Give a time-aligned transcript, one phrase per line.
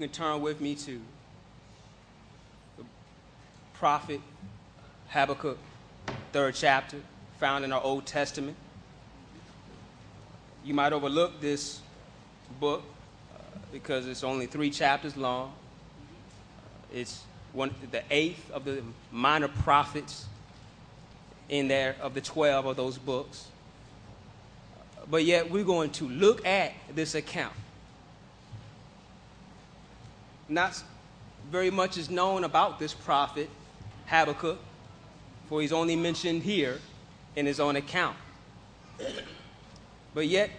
[0.00, 0.98] can turn with me to
[2.78, 2.84] the
[3.74, 4.18] prophet
[5.08, 5.58] Habakkuk,
[6.32, 6.96] third chapter,
[7.38, 8.56] found in our Old Testament.
[10.64, 11.80] You might overlook this
[12.58, 12.82] book
[13.34, 15.48] uh, because it's only three chapters long.
[15.48, 17.22] Uh, it's
[17.52, 20.24] one, the eighth of the minor prophets
[21.50, 23.48] in there of the 12 of those books.
[25.10, 27.52] But yet we're going to look at this account.
[30.50, 30.82] Not
[31.50, 33.48] very much is known about this prophet,
[34.06, 34.58] Habakkuk,
[35.48, 36.80] for he's only mentioned here
[37.36, 38.16] in his own account.
[40.12, 40.50] But yet,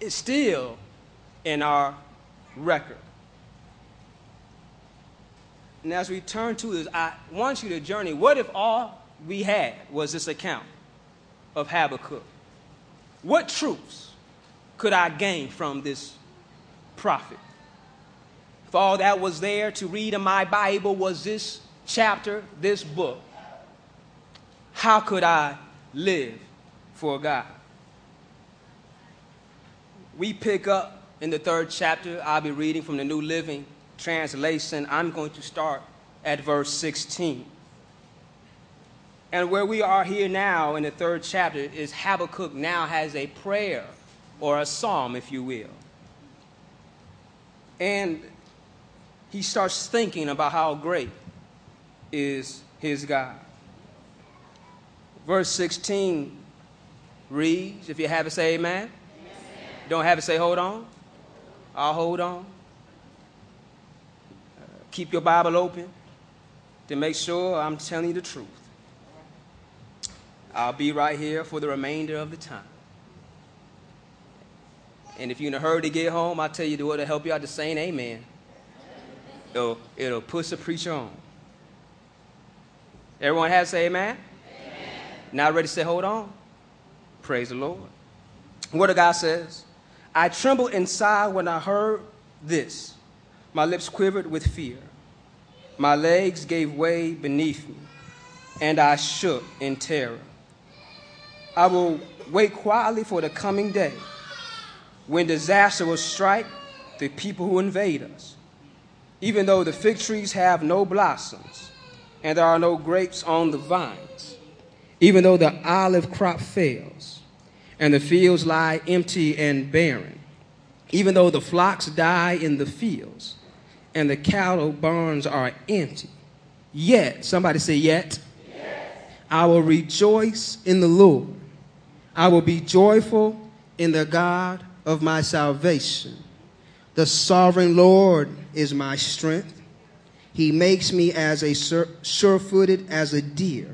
[0.00, 0.78] it's still
[1.44, 1.94] in our
[2.56, 2.96] record.
[5.84, 8.14] And as we turn to this, I want you to journey.
[8.14, 10.64] What if all we had was this account
[11.54, 12.24] of Habakkuk?
[13.22, 14.10] What truths
[14.78, 16.14] could I gain from this
[16.96, 17.38] prophet?
[18.66, 23.18] If all that was there to read in my Bible was this chapter, this book,
[24.72, 25.56] how could I
[25.94, 26.34] live
[26.94, 27.46] for God?
[30.18, 32.20] We pick up in the third chapter.
[32.24, 33.64] I'll be reading from the New Living
[33.98, 34.86] Translation.
[34.90, 35.82] I'm going to start
[36.24, 37.44] at verse 16.
[39.32, 43.26] And where we are here now in the third chapter is Habakkuk now has a
[43.28, 43.86] prayer
[44.40, 45.70] or a psalm, if you will.
[47.78, 48.22] And
[49.30, 51.10] he starts thinking about how great
[52.12, 53.36] is his God.
[55.26, 56.36] Verse 16
[57.30, 58.84] reads, if you have it, say amen.
[58.84, 58.90] amen.
[59.88, 60.86] Don't have it, say hold on.
[61.74, 62.46] I'll hold on.
[64.58, 65.88] Uh, keep your Bible open
[66.88, 68.46] to make sure I'm telling you the truth.
[70.54, 72.64] I'll be right here for the remainder of the time.
[75.18, 77.06] And if you're in a hurry to get home, I'll tell you the word to
[77.06, 78.24] help you out to saying amen.
[79.56, 81.10] It'll, it'll push the preacher on.
[83.18, 84.18] Everyone has to say amen?
[84.54, 84.88] amen?
[85.32, 86.30] Now ready to say, hold on.
[87.22, 87.80] Praise the Lord.
[88.70, 89.64] What the God says,
[90.14, 92.02] I trembled inside when I heard
[92.42, 92.92] this.
[93.54, 94.76] My lips quivered with fear.
[95.78, 97.76] My legs gave way beneath me,
[98.60, 100.20] and I shook in terror.
[101.56, 101.98] I will
[102.30, 103.94] wait quietly for the coming day
[105.06, 106.46] when disaster will strike
[106.98, 108.35] the people who invade us
[109.20, 111.70] even though the fig trees have no blossoms
[112.22, 114.36] and there are no grapes on the vines,
[115.00, 117.20] even though the olive crop fails
[117.78, 120.18] and the fields lie empty and barren,
[120.90, 123.36] even though the flocks die in the fields
[123.94, 126.10] and the cattle barns are empty,
[126.72, 128.18] yet, somebody say, yet,
[128.54, 129.10] yet.
[129.30, 131.28] I will rejoice in the Lord.
[132.14, 133.38] I will be joyful
[133.78, 136.16] in the God of my salvation.
[136.96, 139.62] The sovereign Lord is my strength.
[140.32, 141.54] He makes me as a
[142.02, 143.68] sure footed as a deer,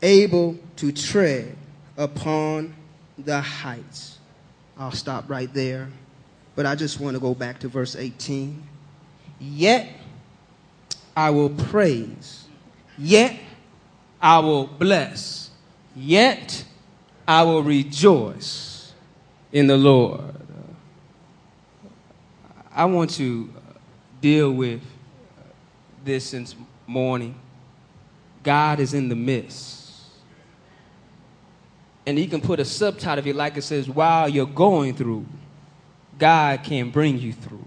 [0.00, 1.56] able to tread
[1.96, 2.74] upon
[3.18, 4.18] the heights.
[4.78, 5.90] I'll stop right there,
[6.54, 8.62] but I just want to go back to verse 18.
[9.40, 9.88] Yet
[11.16, 12.44] I will praise,
[12.96, 13.36] yet
[14.22, 15.50] I will bless,
[15.96, 16.64] yet
[17.26, 18.92] I will rejoice
[19.52, 20.33] in the Lord.
[22.74, 23.48] I want to
[24.20, 24.82] deal with
[26.04, 26.56] this since
[26.88, 27.36] morning.
[28.42, 29.92] God is in the midst.
[32.04, 35.24] And you can put a subtitle if you like, it says, While you're going through,
[36.18, 37.64] God can bring you through.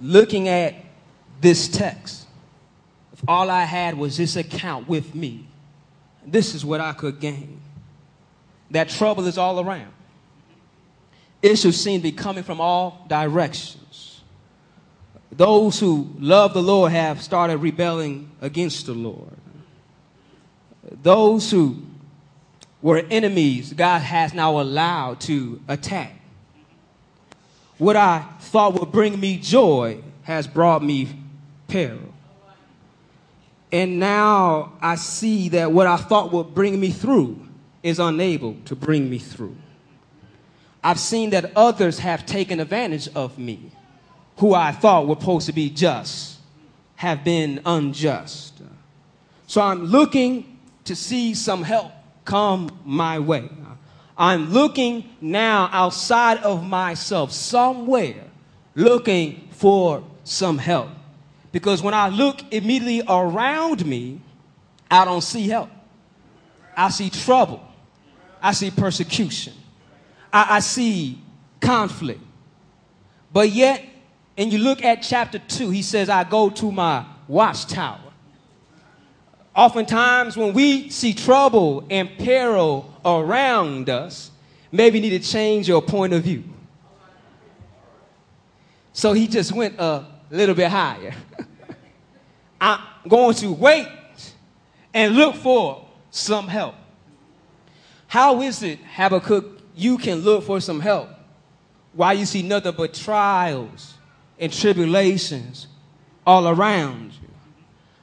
[0.00, 0.74] Looking at
[1.40, 2.26] this text,
[3.12, 5.46] if all I had was this account with me,
[6.24, 7.60] this is what I could gain.
[8.70, 9.92] That trouble is all around
[11.42, 14.22] issues seem to be coming from all directions.
[15.30, 19.36] Those who love the Lord have started rebelling against the Lord.
[21.02, 21.82] Those who
[22.82, 26.20] were enemies, God has now allowed to attack.
[27.78, 31.08] What I thought would bring me joy has brought me
[31.66, 32.12] peril.
[33.72, 37.48] And now I see that what I thought would bring me through
[37.82, 39.56] is unable to bring me through.
[40.82, 43.70] I've seen that others have taken advantage of me,
[44.38, 46.38] who I thought were supposed to be just,
[46.96, 48.60] have been unjust.
[49.46, 51.92] So I'm looking to see some help
[52.24, 53.48] come my way.
[54.16, 58.24] I'm looking now outside of myself, somewhere,
[58.74, 60.88] looking for some help.
[61.50, 64.20] Because when I look immediately around me,
[64.90, 65.70] I don't see help.
[66.76, 67.62] I see trouble.
[68.40, 69.52] I see persecution.
[70.32, 71.18] I, I see
[71.60, 72.20] conflict.
[73.32, 73.84] But yet,
[74.36, 77.98] and you look at chapter 2, he says, I go to my watchtower.
[79.54, 84.30] Oftentimes, when we see trouble and peril around us,
[84.70, 86.44] maybe you need to change your point of view.
[88.94, 91.14] So he just went a little bit higher.
[92.60, 93.88] I'm going to wait
[94.94, 96.74] and look for some help.
[98.06, 101.08] How is it, Habakkuk, you can look for some help
[101.92, 103.94] Why you see nothing but trials
[104.38, 105.66] and tribulations
[106.26, 107.28] all around you?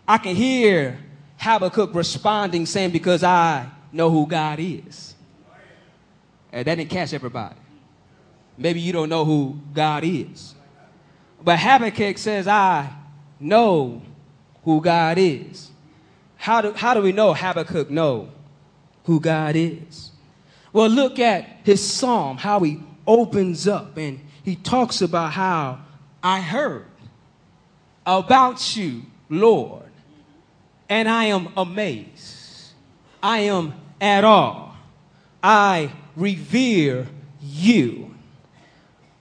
[0.07, 0.99] I can hear
[1.37, 5.15] Habakkuk responding, saying, Because I know who God is.
[6.51, 7.55] And that didn't catch everybody.
[8.57, 10.55] Maybe you don't know who God is.
[11.41, 12.91] But Habakkuk says, I
[13.39, 14.01] know
[14.63, 15.71] who God is.
[16.35, 18.29] How do, how do we know Habakkuk know
[19.05, 20.08] who God is?
[20.71, 25.79] Well, look at his psalm, how he opens up and he talks about how
[26.21, 26.85] I heard
[28.05, 29.91] about you, Lord,
[30.87, 32.71] and I am amazed.
[33.21, 34.75] I am at all.
[35.43, 37.07] I revere
[37.41, 38.15] you.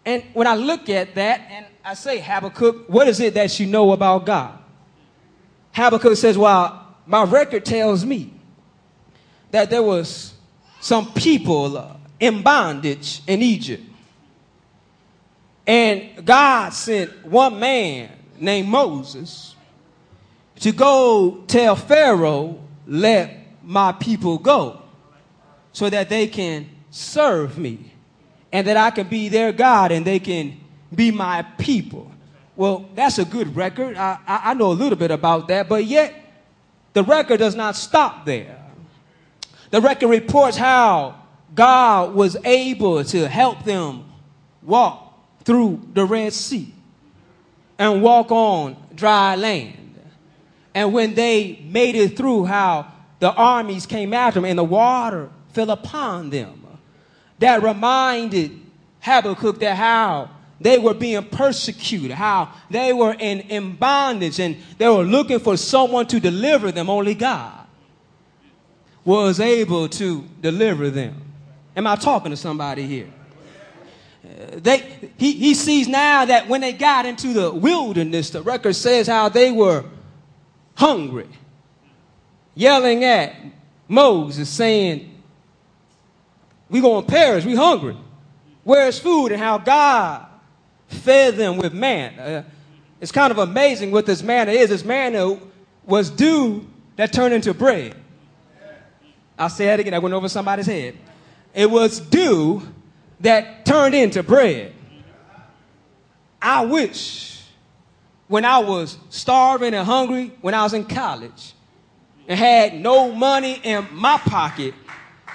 [0.05, 3.67] And when I look at that and I say, Habakkuk, what is it that you
[3.67, 4.59] know about God?
[5.73, 8.33] Habakkuk says, Well, my record tells me
[9.51, 10.35] that there was
[10.81, 13.85] some people in bondage in Egypt.
[15.67, 19.55] And God sent one man named Moses
[20.61, 24.81] to go tell Pharaoh, let my people go
[25.73, 27.93] so that they can serve me
[28.53, 30.59] and that I can be their God and they can
[30.95, 32.11] be my people.
[32.57, 33.97] Well, that's a good record.
[33.97, 36.15] I, I know a little bit about that, but yet
[36.93, 38.58] the record does not stop there.
[39.71, 41.23] The record reports how
[41.55, 44.05] God was able to help them
[44.63, 46.73] walk through the Red Sea
[47.79, 49.75] and walk on dry land.
[50.75, 55.31] And when they made it through, how the armies came after them and the water
[55.53, 56.65] fell upon them.
[57.41, 58.61] That reminded
[59.01, 60.31] Habakkuk that how
[60.61, 65.57] they were being persecuted, how they were in, in bondage, and they were looking for
[65.57, 66.91] someone to deliver them.
[66.91, 67.58] Only God
[69.05, 71.23] was able to deliver them.
[71.77, 73.09] Am I talking to somebody here?
[74.25, 74.79] Uh, they,
[75.17, 79.29] he, he sees now that when they got into the wilderness, the record says how
[79.29, 79.85] they were
[80.75, 81.29] hungry,
[82.55, 83.35] yelling at
[83.87, 85.23] Moses, saying,
[86.69, 87.97] We gonna perish, we hungry.
[88.65, 89.33] Where's food?
[89.33, 90.27] And how God
[90.89, 92.23] fed them with manna.
[92.23, 92.43] Uh,
[93.01, 94.71] it's kind of amazing what this manna is.
[94.71, 95.39] This manna
[95.87, 96.67] was dew
[96.97, 97.95] that turned into bread.
[99.39, 99.95] I'll say that again.
[99.95, 100.97] I went over somebody's head.
[101.55, 102.63] It was dew
[103.21, 104.75] that turned into bread.
[106.43, 107.43] I wish
[108.27, 111.55] when I was starving and hungry, when I was in college,
[112.27, 114.75] and had no money in my pocket,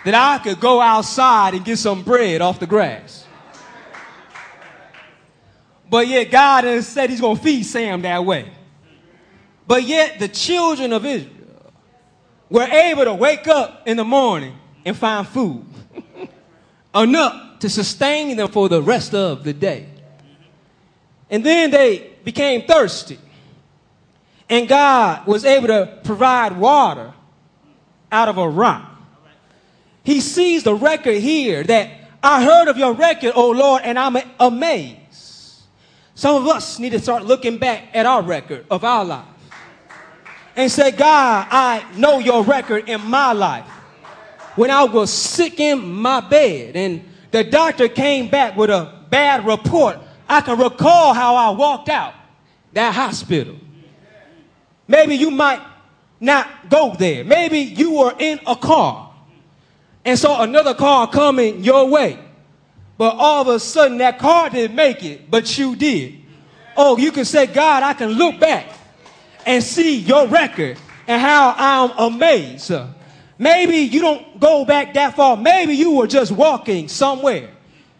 [0.06, 3.26] that I could go outside and get some bread off the grass.
[5.90, 8.52] But yet God has said he's going to feed Sam that way.
[9.66, 11.33] But yet the children of Israel
[12.54, 14.56] were able to wake up in the morning
[14.86, 15.66] and find food
[16.96, 19.88] enough to sustain them for the rest of the day.
[21.32, 23.18] And then they became thirsty.
[24.48, 27.12] And God was able to provide water
[28.12, 28.88] out of a rock.
[30.04, 31.90] He sees the record here that
[32.22, 35.64] I heard of your record, O Lord, and I'm amazed.
[36.14, 39.33] Some of us need to start looking back at our record of our life
[40.56, 43.66] and say, God, I know your record in my life.
[44.56, 49.46] When I was sick in my bed and the doctor came back with a bad
[49.48, 49.98] report,
[50.30, 52.14] I can recall how I walked out
[52.74, 53.56] that hospital.
[54.88, 55.62] Maybe you might
[56.20, 57.24] not go there.
[57.24, 59.14] Maybe you were in a car
[60.06, 62.20] and saw another car coming your way.
[62.98, 66.16] But all of a sudden, that car didn't make it, but you did.
[66.78, 68.68] Oh, you can say, God, I can look back
[69.46, 72.72] and see your record and how I'm amazed.
[73.38, 75.36] Maybe you don't go back that far.
[75.36, 77.50] Maybe you were just walking somewhere.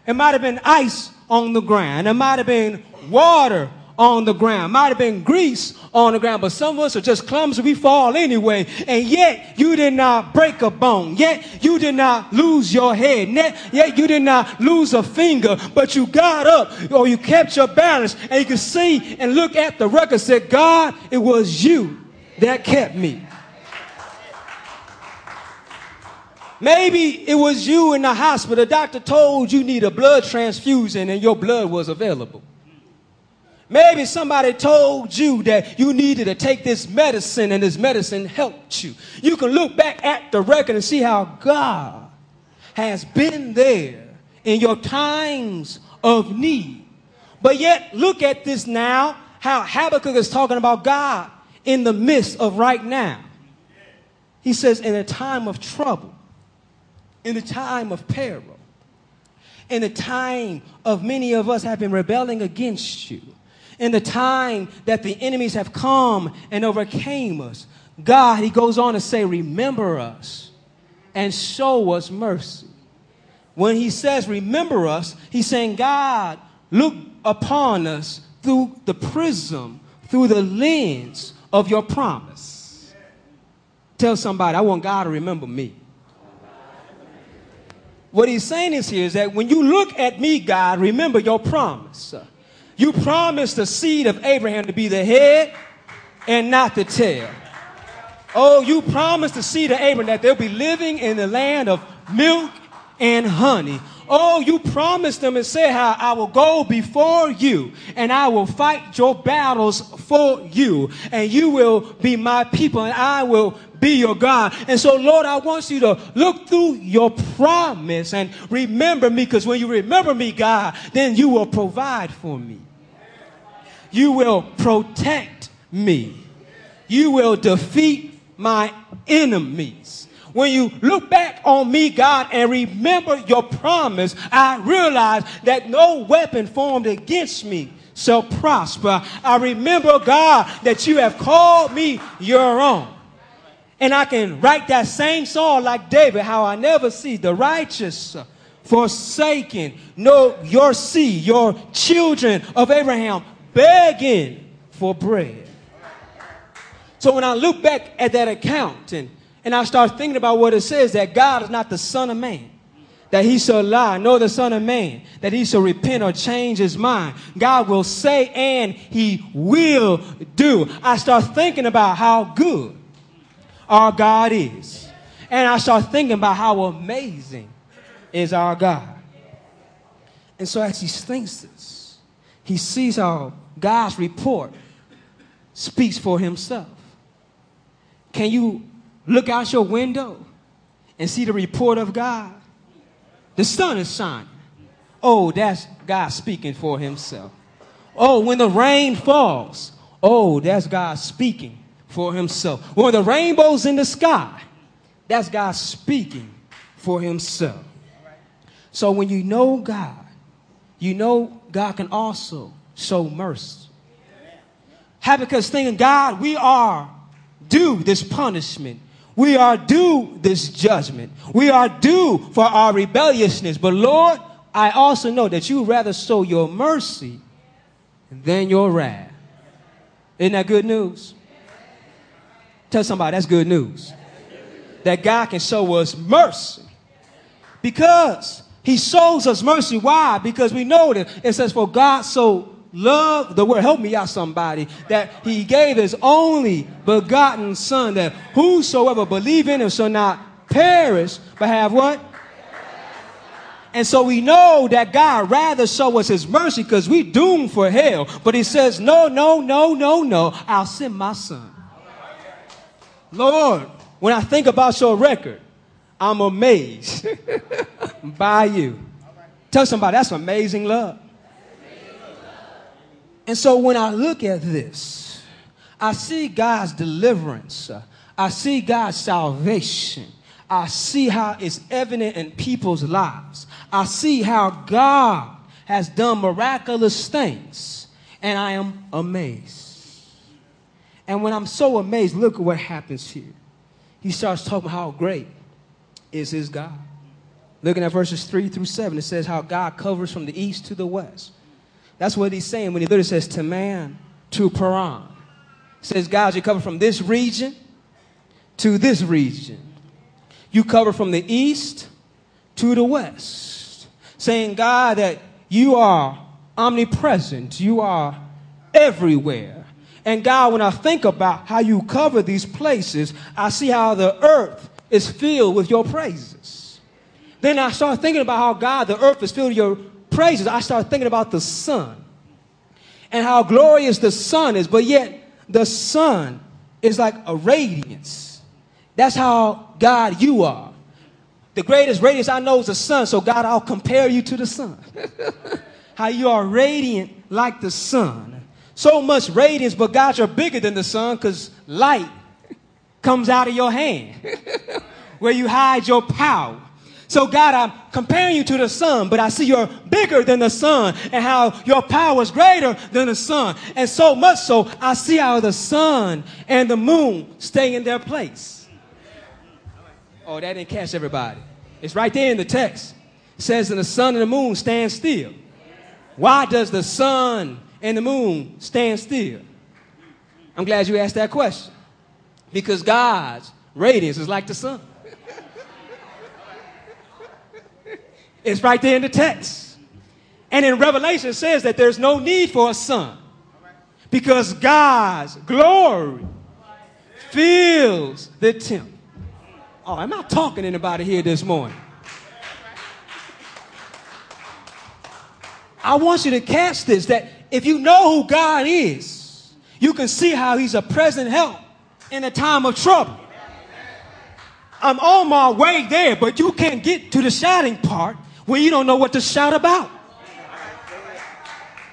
[0.06, 2.06] It might have been ice on the ground.
[2.08, 4.72] It might have been water on the ground.
[4.72, 7.62] Might have been grease on the ground, but some of us are just clumsy.
[7.62, 8.66] We fall anyway.
[8.86, 11.16] And yet you did not break a bone.
[11.16, 13.28] Yet you did not lose your head.
[13.72, 17.68] Yet, you did not lose a finger, but you got up or you kept your
[17.68, 22.00] balance and you could see and look at the record said, God, it was you
[22.38, 23.26] that kept me.
[26.60, 28.56] Maybe it was you in the hospital.
[28.56, 32.42] The doctor told you need a blood transfusion and your blood was available.
[33.68, 38.84] Maybe somebody told you that you needed to take this medicine and this medicine helped
[38.84, 38.94] you.
[39.22, 42.10] You can look back at the record and see how God
[42.74, 44.08] has been there
[44.44, 46.86] in your times of need.
[47.40, 51.30] But yet, look at this now how Habakkuk is talking about God
[51.64, 53.20] in the midst of right now.
[54.42, 56.14] He says, in a time of trouble,
[57.24, 58.58] in a time of peril,
[59.70, 63.22] in a time of many of us have been rebelling against you,
[63.78, 67.66] in the time that the enemies have come and overcame us,
[68.02, 70.50] God, he goes on to say, remember us
[71.14, 72.66] and show us mercy.
[73.54, 76.40] When he says, remember us, he's saying, God,
[76.70, 82.92] look upon us through the prism, through the lens of your promise.
[83.96, 85.76] Tell somebody, I want God to remember me.
[88.10, 91.38] What he's saying is here is that when you look at me, God, remember your
[91.38, 92.14] promise.
[92.76, 95.54] You promised the seed of Abraham to be the head
[96.26, 97.28] and not the tail.
[98.34, 101.84] Oh, you promised the seed of Abraham that they'll be living in the land of
[102.12, 102.50] milk
[102.98, 103.80] and honey.
[104.08, 108.46] Oh, you promised them and said how I will go before you and I will
[108.46, 113.96] fight your battles for you and you will be my people and I will be
[113.96, 114.54] your God.
[114.66, 119.46] And so, Lord, I want you to look through your promise and remember me because
[119.46, 122.58] when you remember me, God, then you will provide for me.
[123.90, 126.16] You will protect me.
[126.88, 128.72] You will defeat my
[129.06, 130.08] enemies.
[130.32, 136.06] When you look back on me, God, and remember your promise, I realize that no
[136.08, 139.02] weapon formed against me shall prosper.
[139.22, 142.93] I remember, God, that you have called me your own.
[143.80, 148.16] And I can write that same song like David, how I never see the righteous
[148.62, 155.48] forsaken, no, your seed, your children of Abraham begging for bread.
[156.98, 159.10] So when I look back at that account and
[159.44, 162.16] and I start thinking about what it says that God is not the Son of
[162.16, 162.50] Man,
[163.10, 166.58] that he shall lie, nor the Son of Man, that he shall repent or change
[166.58, 167.14] his mind.
[167.36, 169.98] God will say and he will
[170.34, 170.66] do.
[170.82, 172.74] I start thinking about how good
[173.68, 174.88] our God is.
[175.30, 177.48] And I start thinking about how amazing
[178.12, 178.88] is our God.
[180.38, 181.98] And so as he thinks this,
[182.42, 184.52] he sees how God's report
[185.52, 186.68] speaks for himself.
[188.12, 188.62] Can you
[189.06, 190.24] look out your window
[190.98, 192.32] and see the report of God.
[193.36, 194.28] The sun is shining.
[195.02, 197.32] Oh, that's God speaking for himself.
[197.96, 201.58] Oh, when the rain falls, oh, that's God speaking
[201.94, 202.60] for himself.
[202.76, 204.42] When the rainbow's in the sky,
[205.06, 206.34] that's God speaking
[206.76, 207.64] for himself.
[208.72, 210.04] So when you know God,
[210.80, 213.68] you know God can also show mercy.
[215.00, 216.90] Habakkuk's thinking, God, we are
[217.48, 218.80] due this punishment.
[219.14, 221.12] We are due this judgment.
[221.32, 223.56] We are due for our rebelliousness.
[223.56, 224.18] But Lord,
[224.52, 227.20] I also know that you rather show your mercy
[228.10, 229.12] than your wrath.
[230.18, 231.14] Isn't that good news?
[232.74, 233.92] Tell somebody that's good news.
[234.82, 236.60] That God can show us mercy.
[237.62, 239.78] Because he shows us mercy.
[239.78, 240.18] Why?
[240.18, 243.60] Because we know that it says, For God so love the word.
[243.60, 244.66] Help me out, somebody.
[244.88, 251.18] That he gave his only begotten son, that whosoever believe in him shall not perish,
[251.38, 252.00] but have what?
[253.72, 257.70] And so we know that God rather show us his mercy because we doomed for
[257.70, 258.08] hell.
[258.24, 260.32] But he says, no, no, no, no, no.
[260.48, 261.53] I'll send my son.
[263.14, 263.62] Lord,
[264.00, 265.40] when I think about your record,
[266.00, 267.06] I'm amazed
[268.02, 268.78] by you.
[269.50, 270.98] Tell somebody that's amazing love.
[273.26, 275.22] And so when I look at this,
[275.80, 277.70] I see God's deliverance.
[278.18, 280.06] I see God's salvation.
[280.48, 283.46] I see how it's evident in people's lives.
[283.72, 287.86] I see how God has done miraculous things.
[288.20, 289.63] And I am amazed.
[291.06, 293.32] And when I'm so amazed, look at what happens here.
[294.00, 295.26] He starts talking how great
[296.12, 296.78] is his God.
[297.62, 300.74] Looking at verses 3 through 7, it says how God covers from the east to
[300.74, 301.32] the west.
[301.98, 303.96] That's what he's saying when he literally says Teman,
[304.32, 305.02] to Paran.
[305.80, 307.54] He says, God, you cover from this region
[308.58, 309.60] to this region.
[310.50, 311.88] You cover from the east
[312.56, 313.88] to the west.
[314.18, 315.18] Saying, God, that
[315.48, 317.60] you are omnipresent.
[317.60, 318.20] You are
[318.72, 319.63] everywhere.
[320.04, 324.22] And God, when I think about how you cover these places, I see how the
[324.22, 326.80] earth is filled with your praises.
[327.40, 329.76] Then I start thinking about how God, the earth is filled with your
[330.10, 332.02] praises, I start thinking about the sun.
[333.10, 335.16] and how glorious the sun is, but yet
[335.48, 336.40] the sun
[336.82, 338.42] is like a radiance.
[338.96, 340.72] That's how God you are.
[341.54, 344.46] The greatest radiance I know is the sun, so God, I'll compare you to the
[344.46, 344.78] sun.
[345.94, 348.33] how you are radiant like the sun.
[348.74, 352.08] So much radiance, but God, you're bigger than the sun because light
[353.02, 354.14] comes out of your hand
[355.18, 356.60] where you hide your power.
[357.06, 360.48] So, God, I'm comparing you to the sun, but I see you're bigger than the
[360.48, 363.56] sun and how your power is greater than the sun.
[363.76, 367.98] And so much so, I see how the sun and the moon stay in their
[367.98, 368.66] place.
[370.26, 371.40] Oh, that didn't catch everybody.
[371.82, 372.94] It's right there in the text.
[373.38, 375.32] It says, and the sun and the moon stand still.
[376.16, 379.40] Why does the sun and the moon stand still?
[380.56, 381.72] I'm glad you asked that question.
[382.50, 384.80] Because God's radiance is like the sun.
[388.42, 389.76] It's right there in the text.
[390.50, 393.18] And in Revelation, it says that there's no need for a sun
[394.10, 396.26] because God's glory
[397.30, 398.98] fills the temple.
[399.86, 401.76] Oh, I'm I talking to anybody here this morning?
[405.82, 410.08] I want you to catch this that if you know who God is, you can
[410.08, 411.56] see how He's a present help
[412.10, 413.16] in a time of trouble.
[414.82, 418.70] I'm on my way there, but you can't get to the shouting part when you
[418.70, 419.88] don't know what to shout about.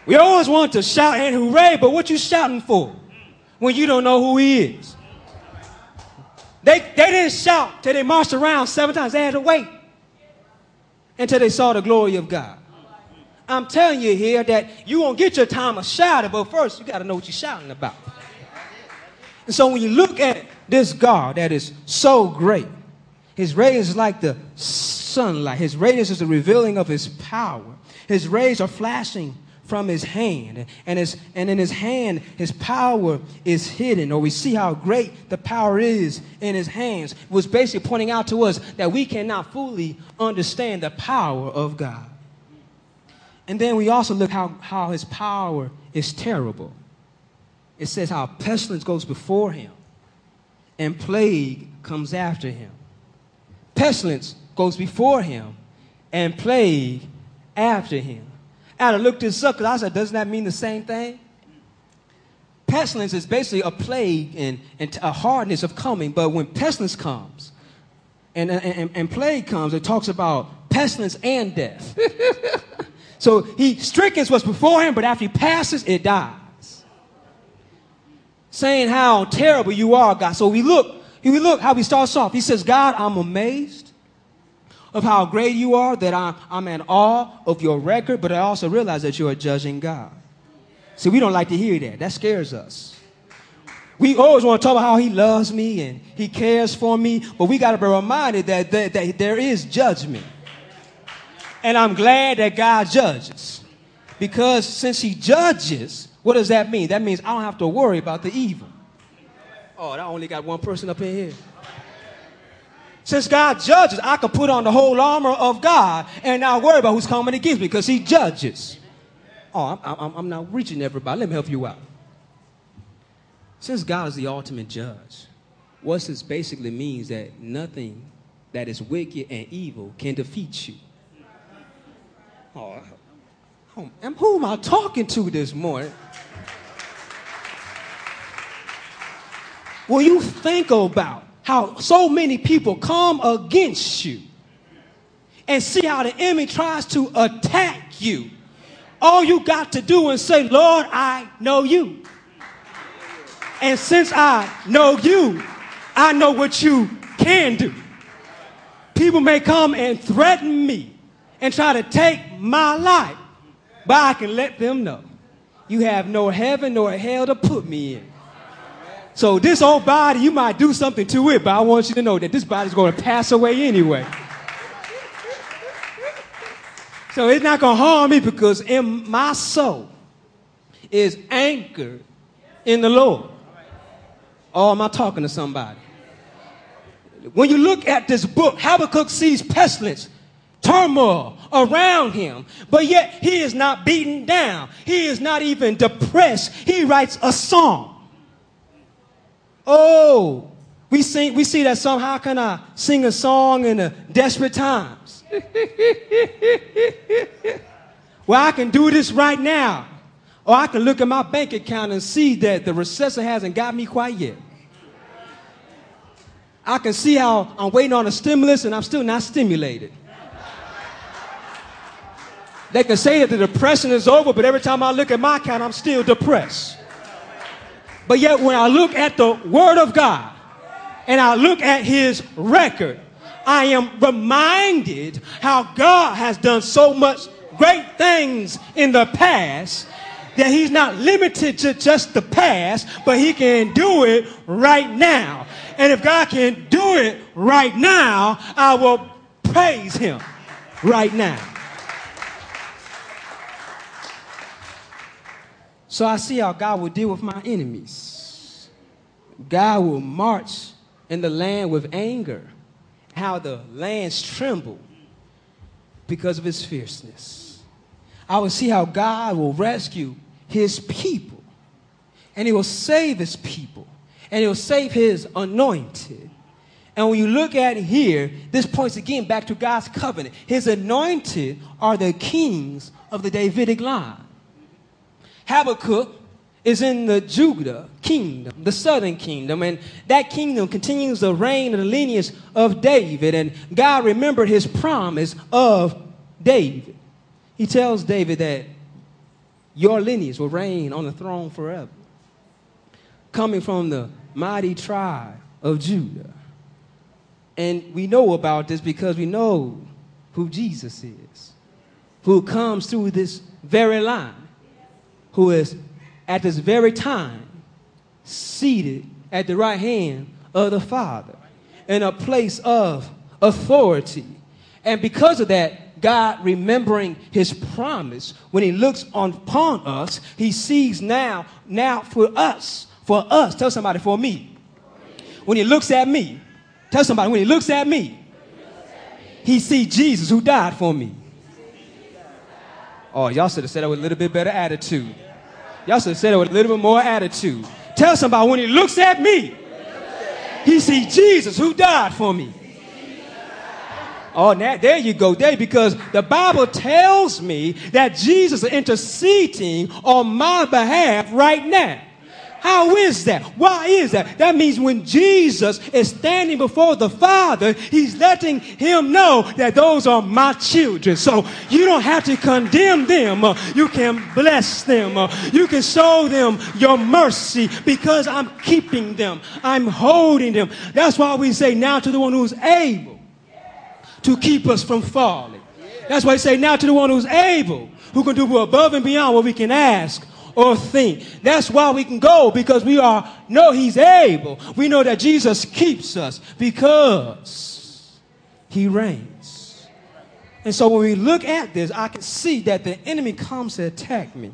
[0.08, 2.96] We always want to shout and hooray, but what you shouting for
[3.60, 4.96] when you don't know who he is?
[6.64, 9.14] They, they didn't shout till they marched around seven times.
[9.14, 9.68] They had to wait
[11.20, 12.58] until they saw the glory of God.
[13.54, 16.86] I'm telling you here that you won't get your time of shouting, but first you
[16.86, 17.96] got to know what you're shouting about.
[19.46, 22.68] And so when you look at this God that is so great,
[23.36, 25.58] his radiance is like the sunlight.
[25.58, 27.66] His radiance is the revealing of his power.
[28.08, 30.66] His rays are flashing from his hand.
[30.86, 35.30] And, his, and in his hand, his power is hidden, or we see how great
[35.30, 37.14] the power is in his hands.
[37.14, 41.78] It was basically pointing out to us that we cannot fully understand the power of
[41.78, 42.11] God.
[43.48, 46.74] And then we also look how, how his power is terrible.
[47.78, 49.72] It says how pestilence goes before him
[50.78, 52.72] and plague comes after him.
[53.76, 55.58] Pestilence goes before him
[56.12, 57.02] and plague
[57.56, 58.26] after him.
[58.80, 61.20] I looked this up because I said, doesn't that mean the same thing?
[62.68, 67.52] Pestilence is basically a plague and, and a hardness of coming, but when pestilence comes
[68.34, 71.98] and, and, and plague comes, it talks about pestilence and death.
[73.22, 76.84] so he strickens what's before him, but after he passes, it dies.
[78.50, 80.32] Saying how terrible you are, God.
[80.32, 82.34] So we look, we look how he starts off.
[82.34, 83.92] He says, God, I'm amazed
[84.92, 88.40] of how great you are, that I'm, I'm in awe of your record, but I
[88.40, 90.12] also realize that you're judging God.
[90.96, 92.00] See, we don't like to hear that.
[92.00, 93.00] That scares us.
[94.00, 97.24] We always want to talk about how he loves me and he cares for me,
[97.38, 100.26] but we got to be reminded that, that, that there is judgment.
[101.64, 103.64] And I'm glad that God judges.
[104.20, 106.90] Because since he judges, what does that mean?
[106.90, 108.68] That means I don't have to worry about the evil.
[109.78, 111.34] Oh, I only got one person up in here.
[113.04, 116.80] Since God judges, I can put on the whole armor of God and not worry
[116.80, 118.78] about who's coming against me because He judges.
[119.54, 121.20] Oh, I'm, I'm, I'm not reaching everybody.
[121.20, 121.80] Let me help you out.
[123.60, 125.26] Since God is the ultimate judge,
[125.82, 128.06] what this basically means that nothing
[128.52, 130.76] that is wicked and evil can defeat you.
[132.56, 132.82] Oh,
[134.02, 135.94] and who am I talking to this morning?
[139.88, 144.22] When you think about how so many people come against you
[145.48, 148.30] and see how the enemy tries to attack you.
[149.02, 152.04] All you got to do is say, Lord, I know you.
[153.62, 155.44] And since I know you,
[155.96, 157.74] I know what you can do.
[158.94, 160.91] People may come and threaten me
[161.42, 163.18] and try to take my life,
[163.86, 165.04] but I can let them know
[165.72, 168.12] you have no heaven nor hell to put me in.
[169.14, 172.02] So this old body, you might do something to it, but I want you to
[172.02, 174.06] know that this body's going to pass away anyway.
[177.14, 179.90] So it's not going to harm me because in my soul
[180.90, 182.04] is anchored
[182.66, 183.30] in the Lord.
[184.54, 185.80] Oh, am I talking to somebody?
[187.34, 190.10] When you look at this book, Habakkuk sees pestilence,
[190.62, 194.70] turmoil around him, but yet he is not beaten down.
[194.86, 196.54] He is not even depressed.
[196.54, 198.08] He writes a song.
[199.68, 200.52] Oh,
[200.90, 202.00] we sing, we see that song.
[202.00, 205.24] How can I sing a song in the desperate times?
[208.28, 209.88] well, I can do this right now.
[210.44, 213.76] Or I can look at my bank account and see that the recession hasn't got
[213.76, 214.36] me quite yet.
[216.66, 219.92] I can see how I'm waiting on a stimulus and I'm still not stimulated.
[222.74, 225.38] They can say that the depression is over, but every time I look at my
[225.38, 226.78] account, I'm still depressed.
[228.08, 230.34] But yet, when I look at the Word of God
[231.08, 233.00] and I look at His record,
[233.46, 239.88] I am reminded how God has done so much great things in the past
[240.38, 245.48] that He's not limited to just the past, but He can do it right now.
[245.78, 249.10] And if God can do it right now, I will
[249.44, 250.22] praise Him
[250.84, 251.51] right now.
[255.92, 258.70] So I see how God will deal with my enemies.
[259.50, 260.70] God will march
[261.10, 262.48] in the land with anger,
[263.14, 264.80] how the lands tremble
[266.08, 267.62] because of his fierceness.
[268.30, 270.16] I will see how God will rescue
[270.48, 271.44] his people,
[272.38, 273.86] and he will save his people,
[274.32, 276.30] and he will save his anointed.
[276.96, 280.36] And when you look at here, this points again back to God's covenant.
[280.48, 284.24] His anointed are the kings of the Davidic line.
[285.52, 286.16] Habakkuk
[286.64, 291.80] is in the Judah kingdom, the southern kingdom, and that kingdom continues the reign of
[291.80, 293.36] the lineage of David.
[293.36, 296.02] And God remembered his promise of
[296.42, 296.96] David.
[297.58, 298.66] He tells David that
[299.76, 301.90] your lineage will reign on the throne forever,
[303.32, 306.34] coming from the mighty tribe of Judah.
[307.58, 309.82] And we know about this because we know
[310.34, 311.52] who Jesus is,
[312.24, 314.41] who comes through this very line
[315.34, 315.76] who is
[316.28, 317.48] at this very time
[318.24, 321.36] seated at the right hand of the Father
[321.88, 323.10] in a place of
[323.42, 324.26] authority.
[324.84, 331.02] And because of that, God remembering his promise, when he looks upon us, he sees
[331.02, 334.58] now, now for us, for us, tell somebody, for me.
[335.46, 336.40] When he looks at me,
[336.90, 338.20] tell somebody, when he looks at me,
[339.44, 341.16] he sees Jesus who died for me.
[343.14, 345.14] Oh, y'all should have said that with a little bit better attitude.
[345.86, 347.66] Y'all should have said it with a little bit more attitude.
[347.96, 349.56] Tell somebody when he looks at me,
[350.64, 352.54] he sees Jesus who died for me.
[354.34, 359.92] Oh, now, there you go, there, because the Bible tells me that Jesus is interceding
[360.04, 362.02] on my behalf right now.
[362.62, 363.42] How is that?
[363.58, 364.38] Why is that?
[364.38, 370.06] That means when Jesus is standing before the Father, he's letting him know that those
[370.06, 371.16] are my children.
[371.16, 373.44] So you don't have to condemn them.
[373.74, 375.28] You can bless them.
[375.52, 379.42] You can show them your mercy because I'm keeping them.
[379.64, 380.70] I'm holding them.
[380.94, 383.20] That's why we say now to the one who's able
[384.22, 385.64] to keep us from falling.
[386.08, 389.04] That's why we say now to the one who's able, who can do above and
[389.04, 391.26] beyond what we can ask or think.
[391.44, 394.60] That's why we can go because we are know he's able.
[394.76, 398.20] We know that Jesus keeps us because
[398.70, 399.88] he reigns.
[400.64, 403.84] And so when we look at this, I can see that the enemy comes to
[403.84, 404.54] attack me.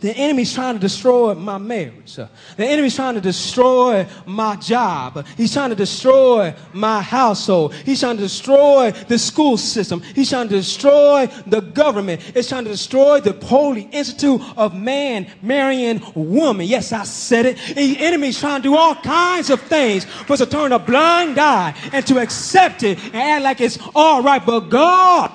[0.00, 2.14] The enemy's trying to destroy my marriage.
[2.14, 2.28] The
[2.64, 5.26] enemy's trying to destroy my job.
[5.36, 7.74] He's trying to destroy my household.
[7.74, 10.00] He's trying to destroy the school system.
[10.14, 12.32] He's trying to destroy the government.
[12.34, 16.66] It's trying to destroy the Holy Institute of Man marrying woman.
[16.66, 17.58] Yes, I said it.
[17.74, 21.38] The enemy's trying to do all kinds of things for us to turn a blind
[21.38, 24.44] eye and to accept it and act like it's all right.
[24.44, 25.30] But God,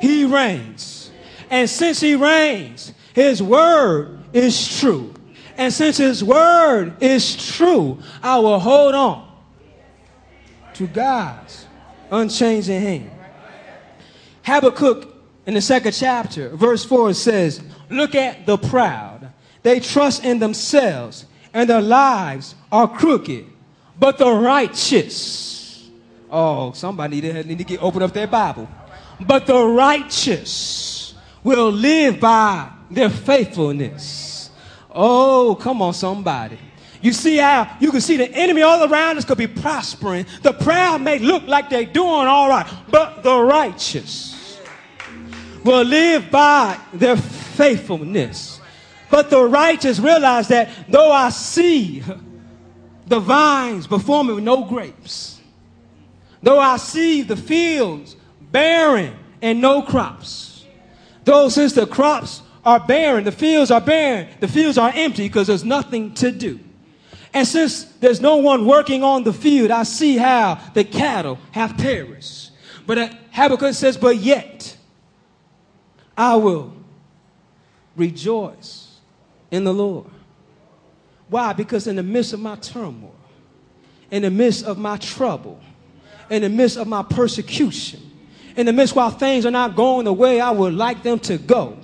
[0.00, 1.10] He reigns.
[1.50, 5.14] And since He reigns, his word is true.
[5.60, 9.30] And since His word is true, I will hold on
[10.72, 11.66] to God's
[12.10, 13.10] unchanging hand.
[14.42, 19.30] Habakkuk in the second chapter, verse 4 says, Look at the proud.
[19.62, 23.44] They trust in themselves, and their lives are crooked.
[23.98, 25.90] But the righteous,
[26.30, 28.66] oh, somebody need to get open up their Bible.
[29.20, 31.12] But the righteous
[31.44, 34.50] will live by their faithfulness.
[34.90, 36.58] Oh, come on, somebody.
[37.02, 40.26] You see how you can see the enemy all around us could be prospering.
[40.42, 44.58] The proud may look like they're doing all right, but the righteous
[45.64, 48.60] will live by their faithfulness.
[49.10, 52.02] But the righteous realize that though I see
[53.06, 55.40] the vines before me with no grapes,
[56.42, 60.66] though I see the fields barren and no crops,
[61.24, 65.46] though since the crops are barren, the fields are barren, the fields are empty because
[65.46, 66.60] there's nothing to do.
[67.32, 71.76] And since there's no one working on the field, I see how the cattle have
[71.76, 72.50] perished.
[72.86, 74.76] But uh, Habakkuk says, But yet
[76.16, 76.74] I will
[77.96, 78.98] rejoice
[79.50, 80.06] in the Lord.
[81.28, 81.52] Why?
[81.52, 83.14] Because in the midst of my turmoil,
[84.10, 85.60] in the midst of my trouble,
[86.28, 88.00] in the midst of my persecution,
[88.56, 91.38] in the midst while things are not going the way I would like them to
[91.38, 91.78] go,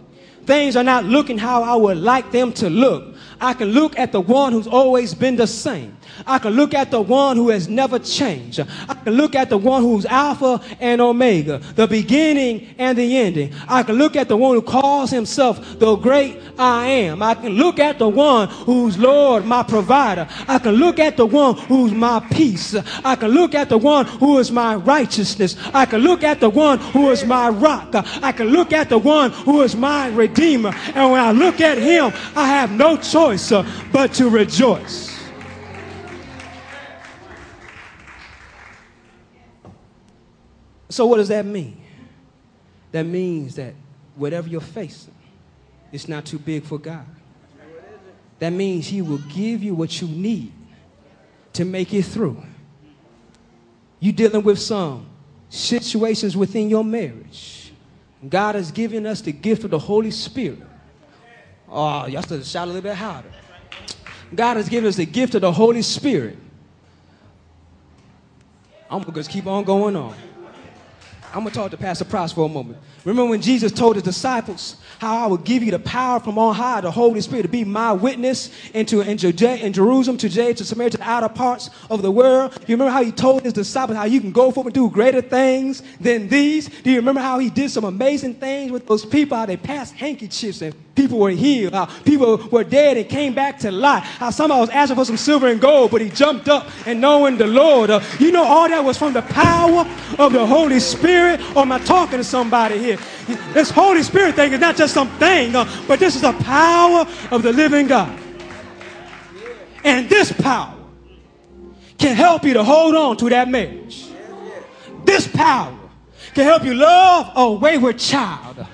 [0.47, 4.13] things are not looking how I would like them to look, I can look at
[4.13, 5.96] the one who's always been the same.
[6.27, 8.61] I can look at the one who has never changed.
[8.61, 13.53] I can look at the one who's Alpha and Omega, the beginning and the ending.
[13.69, 17.23] I can look at the one who calls himself the great I am.
[17.23, 20.29] I can look at the one who's Lord, my provider.
[20.49, 22.75] I can look at the one who's my peace.
[23.05, 25.57] I can look at the one who is my righteousness.
[25.75, 27.91] I can look at the one who is my rock.
[27.95, 30.73] I can look at the one who is my redeemer.
[30.95, 35.16] And when I look at him, I have no choice uh, but to rejoice.
[40.97, 41.79] So, what does that mean?
[42.91, 43.75] That means that
[44.15, 45.13] whatever you're facing,
[45.93, 47.05] it's not too big for God.
[48.39, 50.55] That means He will give you what you need
[51.53, 52.43] to make it through.
[54.01, 55.07] You're dealing with some
[55.51, 57.75] situations within your marriage.
[58.27, 60.63] God has given us the gift of the Holy Spirit.
[61.69, 63.29] Oh, y'all to shout a little bit harder.
[64.35, 66.39] God has given us the gift of the Holy Spirit.
[68.89, 70.17] I'm gonna just keep on going on.
[71.37, 72.79] I'm going to talk to Pastor Price for a moment.
[73.05, 76.55] Remember when Jesus told his disciples how I will give you the power from on
[76.55, 80.55] high, the Holy Spirit, to be my witness into in, Judea, in Jerusalem, to Judea,
[80.55, 82.55] to Samaria, to the outer parts of the world?
[82.67, 85.21] You remember how he told his disciples how you can go forth and do greater
[85.21, 86.71] things than these?
[86.71, 89.37] Do you remember how he did some amazing things with those people?
[89.37, 93.59] How they passed handkerchiefs and people were healed, how people were dead and came back
[93.59, 96.67] to life, how somebody was asking for some silver and gold, but he jumped up
[96.87, 97.91] and knowing the Lord.
[97.91, 99.87] Uh, you know, all that was from the power
[100.19, 101.26] of the Holy Spirit.
[101.35, 102.99] Or am I talking to somebody here?
[103.53, 107.43] This Holy Spirit thing is not just something, uh, but this is the power of
[107.43, 108.19] the living God.
[109.85, 110.75] And this power
[111.99, 114.07] can help you to hold on to that marriage.
[115.05, 115.77] This power
[116.35, 118.67] can help you love a wayward child.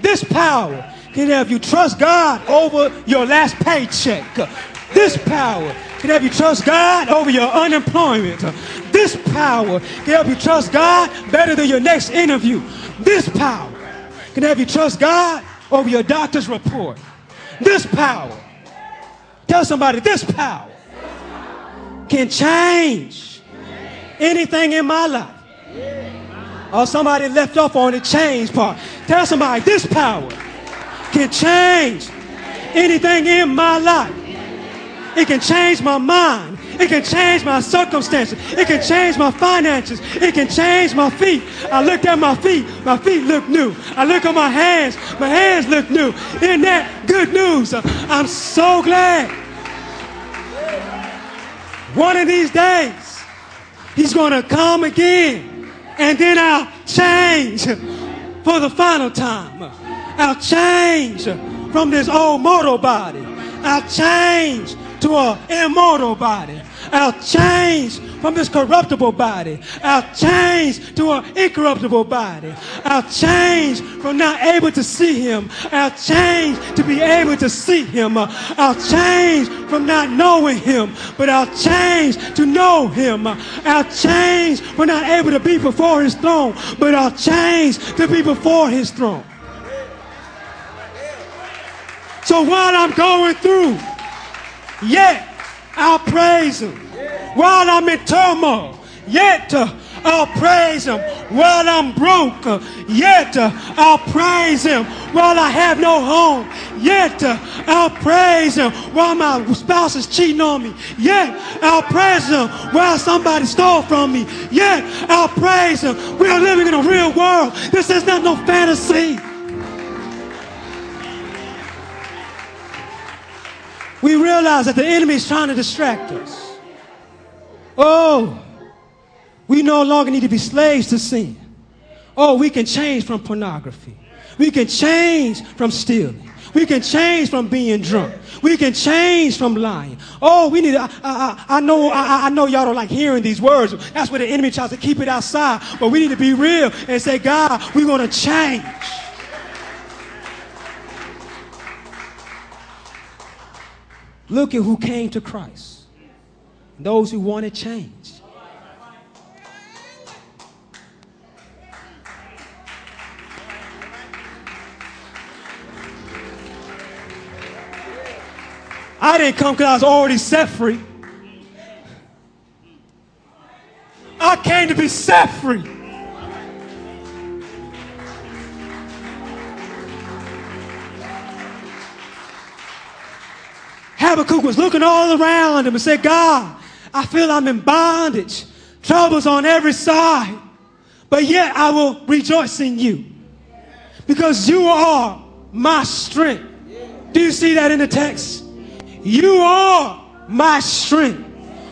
[0.00, 4.34] This power can have you trust God over your last paycheck.
[4.92, 8.42] This power can have you trust God over your unemployment.
[8.96, 12.62] This power can help you trust God better than your next interview.
[12.98, 13.70] This power
[14.32, 16.98] can have you trust God over your doctor's report.
[17.60, 18.34] This power,
[19.46, 20.70] tell somebody, this power
[22.08, 23.42] can change
[24.18, 26.72] anything in my life.
[26.72, 28.78] Or somebody left off on the change part.
[29.06, 30.30] Tell somebody, this power
[31.12, 32.08] can change
[32.74, 34.14] anything in my life.
[35.18, 36.55] It can change my mind.
[36.78, 38.38] It can change my circumstances.
[38.52, 40.00] It can change my finances.
[40.16, 41.42] It can change my feet.
[41.72, 42.66] I looked at my feet.
[42.84, 43.74] My feet look new.
[43.96, 44.96] I look at my hands.
[45.18, 46.12] My hands look new.
[46.42, 47.74] Isn't that good news?
[47.74, 49.30] I'm so glad.
[51.94, 53.24] One of these days,
[53.94, 55.72] he's going to come again.
[55.98, 57.64] And then I'll change
[58.44, 59.72] for the final time.
[60.18, 61.24] I'll change
[61.72, 63.24] from this old mortal body.
[63.62, 66.60] I'll change to an immortal body.
[66.92, 69.60] I'll change from this corruptible body.
[69.82, 72.54] I'll change to an incorruptible body.
[72.84, 75.50] I'll change from not able to see him.
[75.72, 78.16] I'll change to be able to see him.
[78.16, 83.26] I'll change from not knowing him, but I'll change to know him.
[83.26, 88.22] I'll change from not able to be before his throne, but I'll change to be
[88.22, 89.24] before his throne.
[92.24, 93.78] So while I'm going through,
[94.88, 95.35] yet
[95.76, 96.72] I'll praise Him.
[97.34, 99.72] While I'm in turmoil, yet uh,
[100.04, 101.00] I'll praise Him.
[101.28, 104.84] While I'm broke, yet uh, I'll praise Him.
[105.12, 106.48] While I have no home,
[106.82, 108.72] yet uh, I'll praise Him.
[108.94, 112.48] While my spouse is cheating on me, yet I'll praise Him.
[112.72, 116.18] While somebody stole from me, yet I'll praise Him.
[116.18, 117.52] We are living in a real world.
[117.70, 119.18] This is not no fantasy.
[124.02, 126.56] We realize that the enemy is trying to distract us.
[127.78, 128.42] Oh,
[129.48, 131.36] we no longer need to be slaves to sin.
[132.16, 133.96] Oh, we can change from pornography.
[134.38, 136.30] We can change from stealing.
[136.54, 138.14] We can change from being drunk.
[138.42, 139.98] We can change from lying.
[140.22, 140.74] Oh, we need.
[140.74, 141.90] I, I, I know.
[141.90, 143.74] I, I know y'all don't like hearing these words.
[143.92, 145.60] That's where the enemy tries to keep it outside.
[145.78, 148.64] But we need to be real and say, God, we want to change.
[154.28, 155.82] Look at who came to Christ.
[156.78, 158.12] Those who wanted change.
[169.00, 170.80] I didn't come because I was already set free.
[174.18, 175.75] I came to be set free.
[184.06, 186.56] Habakkuk was looking all around him and said, God,
[186.94, 188.44] I feel I'm in bondage,
[188.82, 190.38] troubles on every side,
[191.10, 193.04] but yet I will rejoice in you
[194.06, 196.44] because you are my strength.
[197.12, 198.44] Do you see that in the text?
[199.02, 201.24] You are my strength.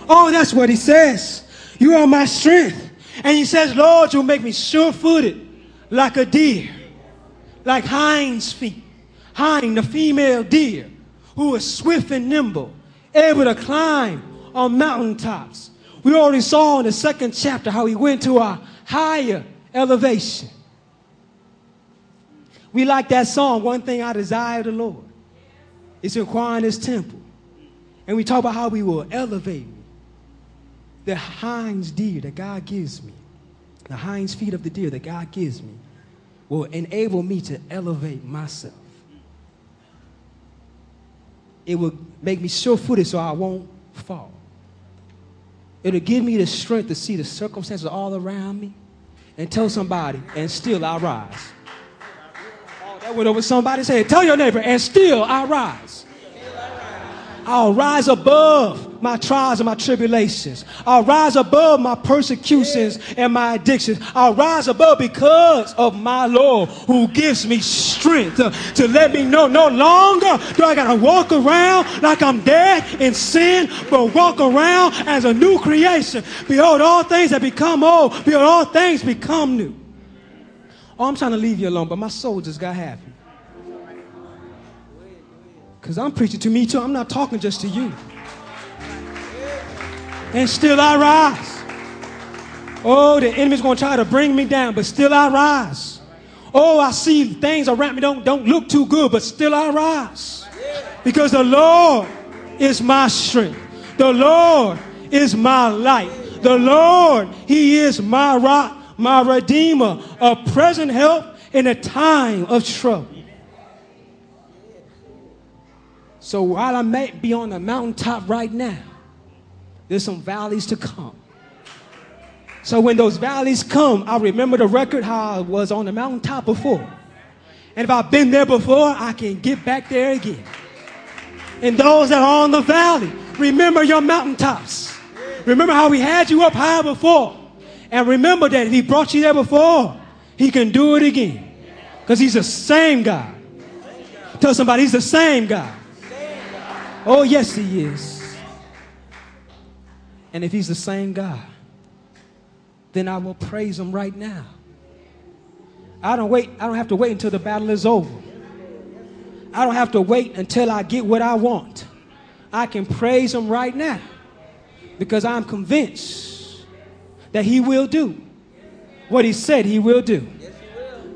[0.09, 1.47] Oh, that's what he says.
[1.79, 2.91] You are my strength.
[3.23, 5.47] And he says, Lord, you'll make me sure footed
[5.91, 6.69] like a deer,
[7.65, 8.83] like hind's feet.
[9.35, 10.91] Hind, the female deer,
[11.35, 12.73] who is swift and nimble,
[13.15, 14.23] able to climb
[14.55, 15.71] on mountaintops.
[16.03, 20.49] We already saw in the second chapter how he went to a higher elevation.
[22.73, 25.05] We like that song, One Thing I Desire the Lord.
[26.03, 27.21] It's inquiring his temple.
[28.07, 29.73] And we talk about how we will elevate me.
[31.07, 33.13] The hinds deer that God gives me,
[33.85, 35.75] the hinds feet of the deer that God gives me,
[36.49, 38.75] will enable me to elevate myself.
[41.67, 44.31] It will make me sure footed so I won't fall.
[45.83, 48.75] It'll give me the strength to see the circumstances all around me
[49.37, 51.53] and tell somebody, and still I rise.
[52.85, 53.83] Oh, that went over somebody.
[53.83, 56.04] Say, tell your neighbor, and still I rise.
[57.47, 60.65] I'll rise above my trials and my tribulations.
[60.87, 63.99] I'll rise above my persecutions and my addictions.
[64.15, 69.47] I'll rise above because of my Lord who gives me strength to, let me know
[69.47, 74.41] no longer do I got to walk around like I'm dead in sin, but walk
[74.41, 76.25] around as a new creation.
[76.49, 78.13] Behold, all things that become old.
[78.25, 79.75] Behold, all things become new.
[80.99, 83.14] Oh, I'm trying to leave you alone, but my soul just got happy.
[85.85, 86.81] Because I'm preaching to me too.
[86.81, 87.93] I'm not talking just to you.
[90.33, 91.63] And still I rise.
[92.83, 96.01] Oh, the enemy's going to try to bring me down, but still I rise.
[96.55, 100.47] Oh, I see things around me don't, don't look too good, but still I rise.
[101.05, 102.09] Because the Lord
[102.59, 103.61] is my strength.
[103.99, 104.79] The Lord
[105.11, 106.11] is my light.
[106.41, 112.67] The Lord, He is my rock, my redeemer, a present help in a time of
[112.67, 113.14] trouble.
[116.25, 118.79] So while I may be on the mountaintop right now,
[119.89, 121.15] there's some valleys to come.
[122.63, 126.47] So when those valleys come, I remember the record how I was on the mountaintop
[126.47, 126.81] before.
[127.77, 130.43] And if I've been there before, I can get back there again.
[131.61, 134.99] And those that are on the valley, remember your mountaintops.
[135.45, 137.39] Remember how we had you up high before.
[137.91, 140.01] And remember that if he brought you there before,
[140.39, 141.55] he can do it again.
[142.01, 143.35] Because he's the same God.
[144.41, 145.84] Tell somebody he's the same God.
[147.07, 148.37] Oh, yes, He is.
[150.33, 151.41] And if He's the same God,
[152.93, 154.45] then I will praise Him right now.
[156.03, 158.11] I don't wait, I don't have to wait until the battle is over.
[159.53, 161.87] I don't have to wait until I get what I want.
[162.53, 164.01] I can praise Him right now
[164.99, 166.65] because I'm convinced
[167.33, 168.21] that He will do
[169.09, 170.27] what He said He will do.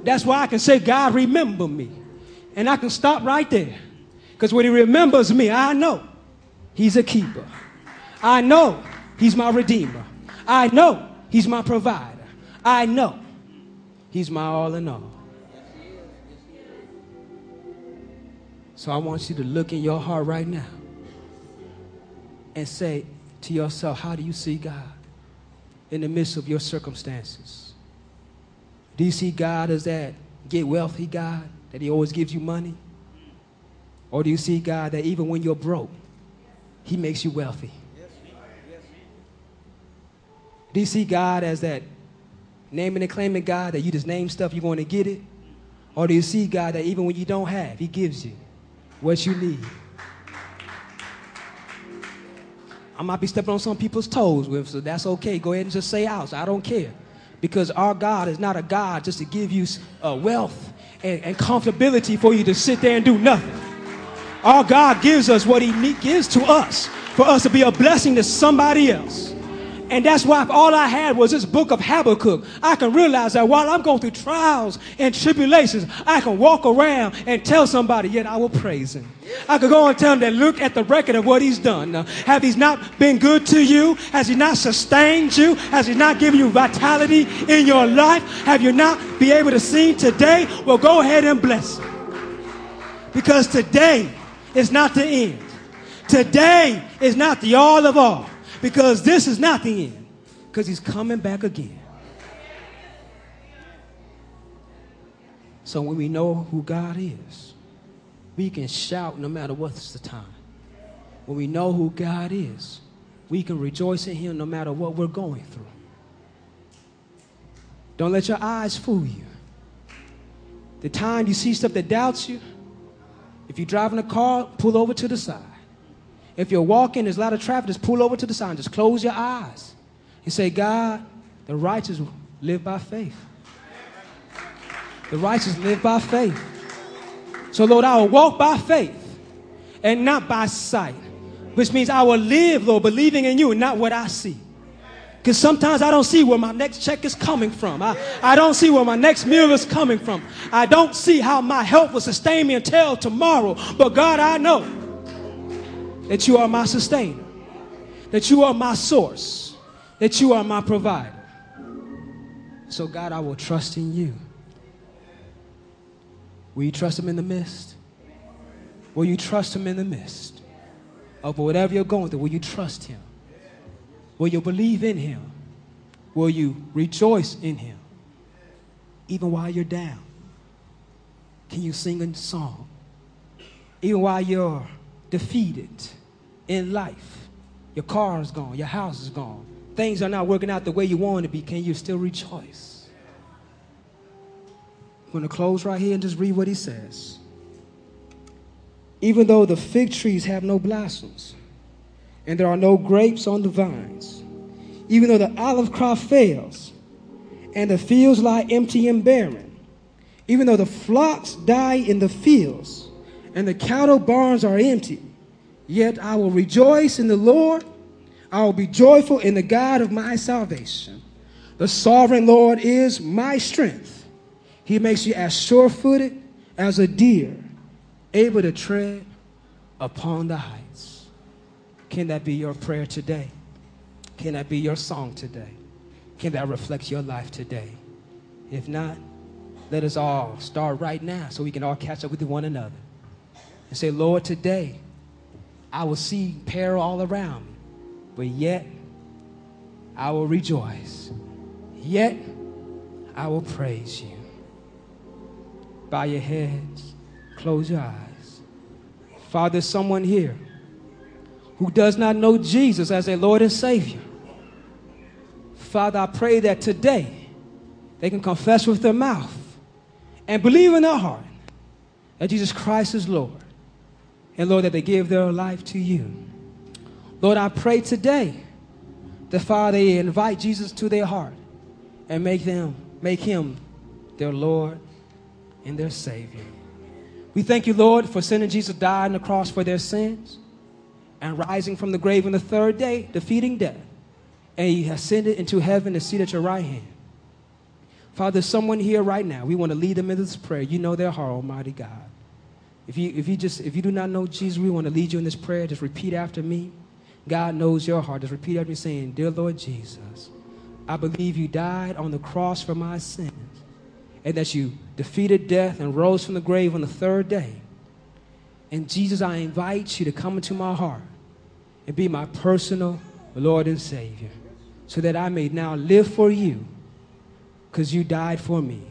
[0.05, 1.91] That's why I can say, God, remember me.
[2.57, 3.77] And I can stop right there.
[4.39, 6.01] Because when he remembers me, I know
[6.73, 7.45] he's a keeper.
[8.23, 8.81] I know
[9.19, 10.05] he's my redeemer.
[10.47, 12.23] I know he's my provider.
[12.65, 13.19] I know
[14.11, 15.11] he's my all in all.
[18.77, 20.67] So I want you to look in your heart right now
[22.55, 23.07] and say
[23.41, 24.93] to yourself, How do you see God
[25.91, 27.73] in the midst of your circumstances?
[28.97, 30.15] Do you see God as that
[30.49, 32.77] get wealthy God, that He always gives you money?
[34.11, 35.91] Or do you see God that even when you're broke,
[36.85, 37.71] He makes you wealthy?
[40.73, 41.83] Do you see God as that
[42.71, 45.21] naming and claiming God that you just name stuff, you're going to get it?
[45.95, 48.33] Or do you see God that even when you don't have, He gives you
[49.01, 49.61] what you need?
[52.99, 55.39] I might be stepping on some people's toes with, so that's okay.
[55.39, 56.35] Go ahead and just say out.
[56.35, 56.93] I don't care.
[57.41, 59.67] Because our God is not a God just to give you
[60.03, 60.73] uh, wealth
[61.05, 63.68] and, and comfortability for you to sit there and do nothing.
[64.49, 68.15] Our God gives us what He gives to us for us to be a blessing
[68.15, 69.35] to somebody else.
[69.91, 73.35] And that's why if all I had was this book of Habakkuk, I can realize
[73.35, 78.09] that while I'm going through trials and tribulations, I can walk around and tell somebody,
[78.09, 79.07] yet I will praise him.
[79.51, 81.93] I could go and tell them that look at the record of what he's done.
[81.93, 83.97] Have he not been good to you?
[84.13, 85.57] Has he not sustained you?
[85.57, 88.23] Has he not given you vitality in your life?
[88.47, 90.47] Have you not be able to sing today?
[90.65, 91.85] Well, go ahead and bless him.
[93.13, 94.11] Because today
[94.59, 95.39] is not the end.
[96.09, 98.29] Today is not the all of all
[98.61, 100.07] because this is not the end
[100.49, 101.79] because he's coming back again.
[105.65, 107.53] So when we know who God is,
[108.37, 110.35] we can shout no matter what's the time.
[111.27, 112.81] When we know who God is,
[113.29, 115.67] we can rejoice in him no matter what we're going through.
[117.99, 119.27] Don't let your eyes fool you.
[120.81, 122.41] The time you see stuff that doubts you,
[123.59, 125.43] if you're driving a car, pull over to the side.
[126.37, 128.57] If you're walking, there's a lot of traffic, just pull over to the side.
[128.57, 129.75] Just close your eyes
[130.23, 131.05] and say, God,
[131.47, 132.01] the righteous
[132.41, 133.17] live by faith.
[135.11, 136.41] The righteous live by faith.
[137.51, 139.19] So, Lord, I will walk by faith
[139.83, 140.95] and not by sight,
[141.55, 144.37] which means I will live, Lord, believing in you and not what I see.
[145.19, 147.83] Because sometimes I don't see where my next check is coming from.
[147.83, 150.23] I, I don't see where my next meal is coming from.
[150.53, 153.57] I don't see how my health will sustain me until tomorrow.
[153.77, 154.61] But God, I know
[156.09, 157.23] that you are my sustainer,
[158.11, 159.57] that you are my source,
[159.99, 161.15] that you are my provider.
[162.69, 164.15] So, God, I will trust in you.
[166.55, 167.75] Will you trust Him in the midst?
[168.95, 170.41] Will you trust Him in the midst
[171.23, 172.21] of whatever you're going through?
[172.21, 173.01] Will you trust Him?
[174.19, 175.33] Will you believe in Him?
[176.15, 177.79] Will you rejoice in Him?
[179.07, 180.03] Even while you're down?
[181.49, 182.69] Can you sing a song?
[183.81, 184.67] Even while you're
[185.11, 185.71] defeated
[186.49, 187.29] in life,
[187.75, 189.47] your car is gone, your house is gone,
[189.77, 192.89] things are not working out the way you want to be, can you still rejoice?
[195.07, 197.19] I'm going to close right here and just read what he says.
[199.01, 201.35] Even though the fig trees have no blossoms,
[202.29, 204.23] and there are no grapes on the vines.
[204.91, 206.73] Even though the olive crop fails,
[207.55, 209.59] and the fields lie empty and barren.
[210.29, 212.87] Even though the flocks die in the fields,
[213.35, 215.03] and the cattle barns are empty,
[215.67, 217.65] yet I will rejoice in the Lord.
[218.31, 221.03] I will be joyful in the God of my salvation.
[221.57, 224.07] The sovereign Lord is my strength.
[224.65, 226.23] He makes you as sure footed
[226.59, 227.35] as a deer,
[228.13, 229.07] able to tread
[229.81, 230.68] upon the heights.
[231.89, 233.29] Can that be your prayer today?
[234.17, 235.51] Can that be your song today?
[236.19, 237.73] Can that reflect your life today?
[238.51, 238.97] If not,
[239.71, 242.75] let us all start right now so we can all catch up with one another
[243.69, 244.81] and say, Lord, today
[245.73, 247.53] I will see peril all around me,
[248.17, 248.67] but yet
[249.97, 251.11] I will rejoice.
[251.77, 252.17] Yet
[253.15, 254.17] I will praise you.
[255.91, 256.95] Bow your heads,
[257.37, 258.41] close your eyes.
[259.31, 260.37] Father, someone here
[261.59, 264.01] who does not know Jesus as their Lord and Savior.
[265.57, 267.29] Father, I pray that today
[268.01, 269.37] they can confess with their mouth
[270.27, 271.25] and believe in their heart
[272.19, 273.33] that Jesus Christ is Lord.
[274.37, 276.15] And Lord, that they give their life to you.
[277.21, 278.35] Lord, I pray today
[279.31, 281.35] that Father, they invite Jesus to their heart
[282.09, 283.57] and make them, make him
[284.17, 284.79] their Lord
[285.65, 286.45] and their Savior.
[287.35, 290.39] We thank you, Lord, for sending Jesus to die on the cross for their sins
[291.21, 293.77] and rising from the grave on the third day, defeating death.
[294.57, 296.87] And he ascended into heaven to sit at your right hand.
[298.15, 300.63] Father, someone here right now, we want to lead them into this prayer.
[300.63, 302.11] You know their heart, Almighty God.
[302.89, 305.13] If you, if you just if you do not know Jesus, we want to lead
[305.13, 305.67] you in this prayer.
[305.67, 306.73] Just repeat after me.
[307.29, 308.23] God knows your heart.
[308.23, 310.31] Just repeat after me saying, Dear Lord Jesus,
[310.89, 313.31] I believe you died on the cross for my sins,
[314.25, 317.61] and that you defeated death and rose from the grave on the third day.
[318.71, 321.03] And Jesus, I invite you to come into my heart
[321.87, 323.01] and be my personal
[323.35, 324.31] Lord and Savior
[324.87, 326.67] so that I may now live for you
[327.71, 328.83] because you died for me.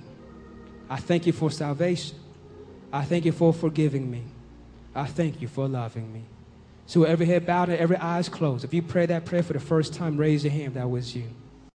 [0.90, 2.18] I thank you for salvation.
[2.92, 4.24] I thank you for forgiving me.
[4.96, 6.24] I thank you for loving me.
[6.86, 8.64] So every head bowed and every eyes closed.
[8.64, 10.76] If you pray that prayer for the first time, raise your hand.
[10.76, 11.26] That was you.